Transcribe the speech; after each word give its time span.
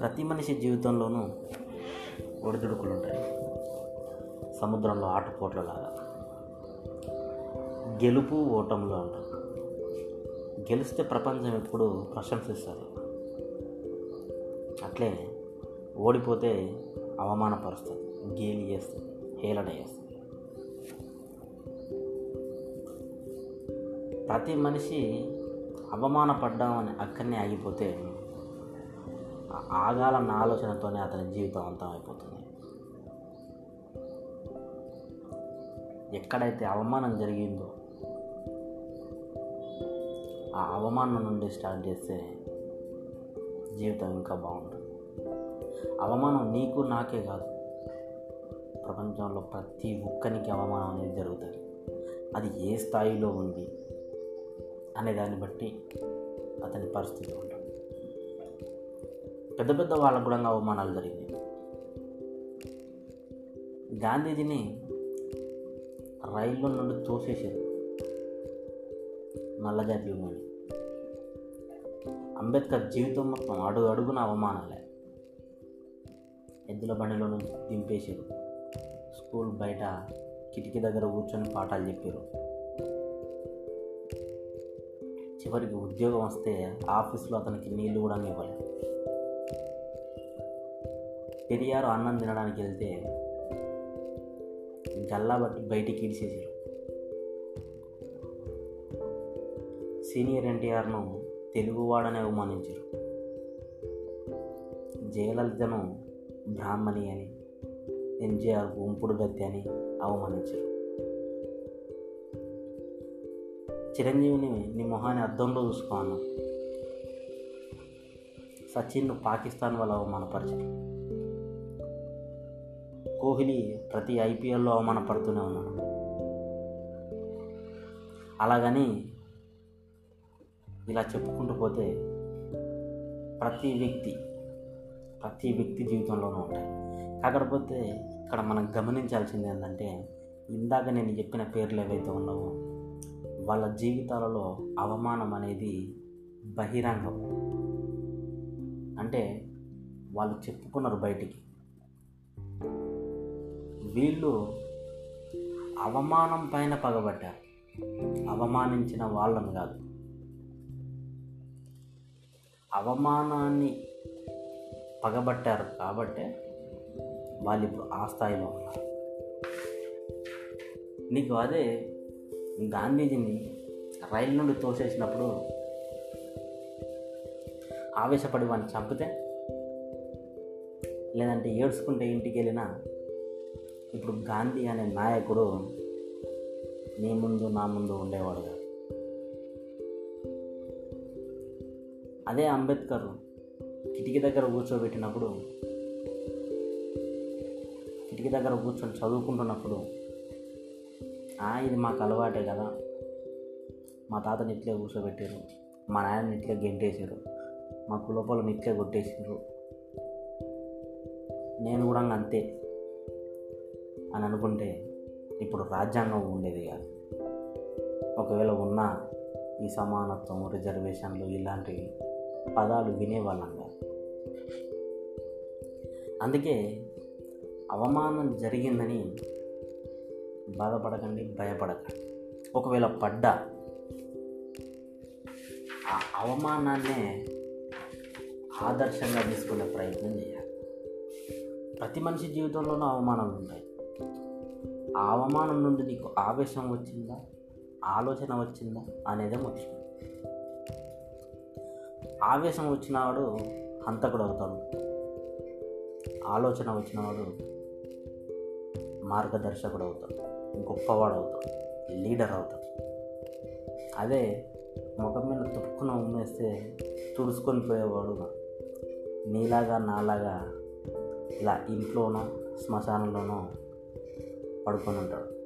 ప్రతి 0.00 0.22
మనిషి 0.22 0.54
జీవితంలోనూ 0.54 1.28
ఒడిదుడుకులు 2.44 2.90
ఉంటాయి 2.90 3.40
సముద్రంలో 4.60 5.06
ఆటపోట్లలాగా. 5.06 5.96
గెలుపు 8.04 8.34
ఓటములు 8.34 8.94
అంటారు 8.94 9.30
గెలిస్తే 10.60 11.02
ప్రపంచం 11.02 11.56
ఎప్పుడు 11.56 12.06
ప్రశంసిస్తుంది 12.14 13.04
అట్లే 14.84 15.28
ఓడిపోతే 15.98 16.82
అవమానపరుస్తుంది 17.20 18.40
గేలి 18.40 18.72
చేస్తుంది 18.72 19.38
హేళన 19.40 19.68
చేస్తుంది 19.68 20.10
ప్రతి 24.26 24.54
మనిషి 24.54 25.24
అవమానపడ్డామని 25.92 26.90
అక్కడనే 27.00 27.36
ఆగిపోతే 27.36 28.04
ఆగాలన్న 29.56 30.30
ఆలోచనతోనే 30.30 30.98
అతని 30.98 31.32
జీవితం 31.32 31.66
అంతం 31.66 31.88
అయిపోతుంది. 31.88 32.40
ఎక్కడైతే 36.16 36.64
అవమానం 36.64 37.18
జరిగిందో 37.18 37.70
ఆ 40.56 40.74
అవమానం 40.74 41.24
నుండి 41.24 41.50
స్టార్ట్ 41.50 41.88
చేస్తే 41.88 42.38
జీవితం 43.78 44.12
ఇంకా 44.12 44.34
బాగుంటుంది. 44.34 44.90
అవమానం 46.00 46.52
నీకు 46.52 46.80
నాకే 46.80 47.22
కాదు. 47.22 47.44
ప్రపంచంలో 48.86 49.40
ప్రతి 49.40 50.02
ఒక్కరికి 50.02 50.50
అవమానం 50.50 50.86
అనేది 50.86 51.16
జరుగుతుంది. 51.16 51.56
అది 52.36 52.72
ఏ 52.72 52.76
స్థాయిలో 52.76 53.28
ఉంది 53.28 53.68
అనే 54.96 55.14
దాన్ని 55.14 55.40
బట్టి 55.40 55.82
అతని 56.64 56.88
పరిస్థితి 56.88 57.34
ఉంటుంది. 57.34 57.59
పెద్ద 59.60 59.78
పెద్ద 59.78 59.92
వాళ్ళకు 59.92 60.24
కూడా 60.24 60.36
అవమానాలు 60.36 60.94
జరిగింది 60.94 61.32
గాంధీజీని 64.04 64.80
రైల్లో 66.36 66.68
నుండి 66.68 67.06
తోసేసారు 67.06 67.70
నల్లజాతి 69.62 70.12
విమాని 70.12 70.38
అంబేద్కర్ 72.38 72.92
జీవితం 72.92 73.30
మొత్తం 73.30 73.60
అడుగు 73.60 73.86
అడుగున 73.86 74.18
అవమానాలే. 74.18 74.82
ఎద్దుల 76.72 76.92
బండిలో 76.92 77.26
నుంచి 77.26 78.00
స్కూల్ 79.16 79.48
బయట 79.48 79.80
కిటికీ 80.54 80.80
దగ్గర 80.80 81.04
కూర్చొని 81.06 81.52
పాఠాలు 81.54 81.88
చెప్పారు. 81.88 82.18
చివరికి 85.38 85.74
ఉద్యోగం 85.74 86.26
వస్తే 86.26 86.80
ఆఫీస్లో 86.90 87.38
అతనికి 87.38 87.70
నీళ్ళు 87.70 88.00
కూడా 88.00 88.16
ఇవ్వలేదు 88.16 88.69
పెరియారు 91.50 91.86
అన్నం 91.86 92.18
తినడానికి 92.18 92.62
వెళ్తే 92.62 93.02
గల్లాబట్టి 95.14 95.62
బయటికి 95.62 96.06
ఇడిచేసారు 96.06 96.60
సీనియర్ 100.02 100.44
ఎన్టీఆర్ను 100.44 101.22
తెలుగువాడని 101.54 102.18
అవమానించారు. 102.18 103.00
జయలలితను 105.10 106.04
బ్రాహ్మణి 106.48 107.10
అని 107.10 107.36
ఎన్టీఆర్కు 108.24 108.80
ఉంపుడు 108.80 109.14
గత్తి 109.14 109.44
అని 109.44 109.64
అవమానించారు. 110.02 110.70
చిరంజీవిని 113.92 114.72
నీ 114.76 114.84
మొహాన్ని 114.84 115.22
అద్దంలో 115.22 115.68
చూసుకో 115.68 115.96
అన్న. 115.96 116.16
సచిన్ను 118.74 119.16
పాకిస్తాన్ 119.26 119.76
వాళ్ళు 119.76 119.94
అవమానపరిచారు. 119.94 120.89
కోహ్లీ 123.20 123.80
ప్రతి 123.92 124.14
ఐపీఎల్లో 124.14 124.72
అవమానపడుతూనే 124.72 125.40
ఉన్నాడు. 125.40 125.90
అలాగని 128.42 129.04
ఇలా 130.88 131.00
చెప్పుకుంటూ 131.00 131.54
పోతే 131.54 131.94
ప్రతి 133.38 133.78
వ్యక్తి 133.78 134.14
ప్రతి 135.22 135.52
వ్యక్తి 135.52 135.86
జీవితంలోనూ 135.86 136.36
ఉంటాయి. 136.36 136.66
కాకపోతే 137.22 137.80
ఇక్కడ 138.24 138.40
మనం 138.40 138.72
గమనించాల్సింది 138.78 139.48
ఏంటంటే 139.48 140.16
ఇందాక 140.50 140.88
నేను 140.88 141.10
చెప్పిన 141.10 141.42
పేర్లు 141.42 141.80
ఏవైతే 141.80 142.10
ఉన్నావో 142.10 142.52
వాళ్ళ 143.44 143.74
జీవితాలలో 143.74 144.58
అవమానం 144.78 145.34
అనేది 145.34 145.94
బహిరంగం. 146.44 147.16
అంటే 148.98 149.48
వాళ్ళు 150.12 150.34
చెప్పుకున్నారు 150.34 150.96
బయటికి. 150.96 151.34
వీళ్ళు 153.82 154.52
అవమానం 155.78 156.50
పైన 156.54 156.74
పగబట్టారు 156.74 157.50
అవమానించిన 158.28 159.04
వాళ్ళని 159.04 159.54
కాదు. 159.54 159.74
అవమానాన్ని 162.74 163.86
పగబట్టారు 165.04 165.78
కాబట్టే 165.78 166.22
వాళ్ళు 167.42 167.66
ఇప్పుడు 167.66 167.88
ఆ 167.92 168.06
స్థాయిలో 168.06 168.46
ఉన్నారు. 168.46 168.90
నీకు 171.12 171.34
అదే 171.34 171.94
గాంధీజీని 172.62 173.56
రైలు 174.12 174.36
నుండి 174.36 174.60
తోసేసినప్పుడు 174.60 175.24
ఆవేశపడి 177.96 178.44
వాడిని 178.44 178.68
చంపితే 178.68 179.04
లేదంటే 181.16 181.50
ఏడ్చుకుంటే 181.50 182.06
ఇంటికి 182.06 182.38
వెళ్ళినా 182.38 182.78
ఇప్పుడు 183.94 184.12
గాంధీ 184.28 184.66
అనే 184.66 184.86
నాయకుడు 184.92 185.44
నీ 187.00 187.12
ముందు 187.14 187.48
నా 187.48 187.66
ముందు 187.66 187.92
ఉండేవాడు 187.92 188.40
కాదు. 188.40 188.56
అదే 192.28 192.46
అంబేద్కర్ 192.46 193.06
కిటికీ 193.96 194.18
దగ్గర 194.18 194.46
కూర్చోబెట్టినప్పుడు 194.46 195.28
కిటికీ 198.10 198.28
దగ్గర 198.28 198.54
కూర్చొని 198.54 198.92
చదువుకుంటున్నప్పుడు 198.92 199.78
"ఆ, 201.40 201.60
ఇది 201.60 201.76
మాకు 201.76 202.02
అలవాటే 202.02 202.42
కదా. 202.42 202.66
మా 204.10 204.18
తాతని 204.18 204.52
ఇట్లే 204.52 204.74
కూర్చోబెట్టారు 204.74 205.38
మా 205.90 206.02
నాయనని 206.02 206.36
ఇట్లే 206.36 206.54
గెంటేశారు 206.54 207.16
మా 207.88 207.96
కులపలను 207.98 208.50
ఇట్లే 208.50 208.72
కొట్టేసారు 208.72 209.36
నేను 211.60 211.86
కూడా 211.86 212.00
అంతే. 212.00 212.40
అని 214.14 214.24
అనుకుంటే 214.24 214.86
ఇప్పుడు 215.40 215.62
రాజ్యాంగం 215.62 216.32
ఉండేది 216.32 216.66
కాదు. 216.66 216.88
ఒకవేళ 218.18 218.50
ఉన్నా 218.50 219.08
ఈ 219.62 219.68
సమానత్వం 219.68 220.50
రిజర్వేషన్లు 220.50 221.24
ఇలాంటి 221.24 221.90
పదాలు 222.56 222.92
వినేవాళ్ళం 222.92 223.56
కాదు. 223.56 223.88
అందుకే 226.22 226.86
అవమానం 227.70 228.36
జరిగిందని 228.36 229.16
బాధపడకండి 230.56 231.24
భయపడకండి. 231.24 232.06
ఒకవేళ 232.54 232.86
పడ్డా 232.86 233.48
ఆ 235.88 236.22
అవమానాన్నే 236.22 237.26
ఆదర్శంగా 238.62 239.22
తీసుకునే 239.22 239.64
ప్రయత్నం 239.64 240.10
చేయాలి. 240.10 240.50
ప్రతి 241.76 242.00
మనిషి 242.00 242.26
జీవితంలోనూ 242.26 242.86
అవమానాలు 242.86 243.36
ఉంటాయి. 243.36 243.62
ఆ 244.96 245.00
అవమానం 245.00 245.62
నుండి 245.62 245.82
నీకు 245.82 246.10
ఆవేశం 246.18 246.70
వచ్చిందా? 246.72 247.16
ఆలోచన 247.84 248.34
వచ్చిందా? 248.34 248.80
అనేదే 249.08 249.36
ముఖ్యం. 249.36 249.80
ఆవేశం 252.24 252.70
వచ్చినవాడు 252.70 253.38
హంతకుడు 253.88 254.22
అవుతాడు. 254.22 254.78
ఆలోచన 256.26 256.70
వచ్చినవాడు 256.70 257.50
మార్గదర్శకుడు 259.06 259.82
అవుతాడు. 259.82 260.14
గొప్పవాడు 260.58 261.14
అవుతాడు. 261.14 261.52
లీడర్ 261.92 262.30
అవుతాడు. 262.30 262.60
అదే 263.98 264.44
ముఖం 265.00 265.28
మీద 265.28 265.54
తొక్కున 265.54 265.90
ఉమ్మేస్తే 265.90 266.76
తుడుచుకొని 267.18 267.60
పోయేవాడు 267.60 268.40
నీలాగా 269.28 269.78
నాలాగా 269.78 270.52
ఇలా 271.40 271.66
ఇంట్లోనో 271.68 272.28
శ్మశానంలోనో 272.66 273.48
పడుకొని 274.67 274.97
ఉంటాడు 274.97 275.38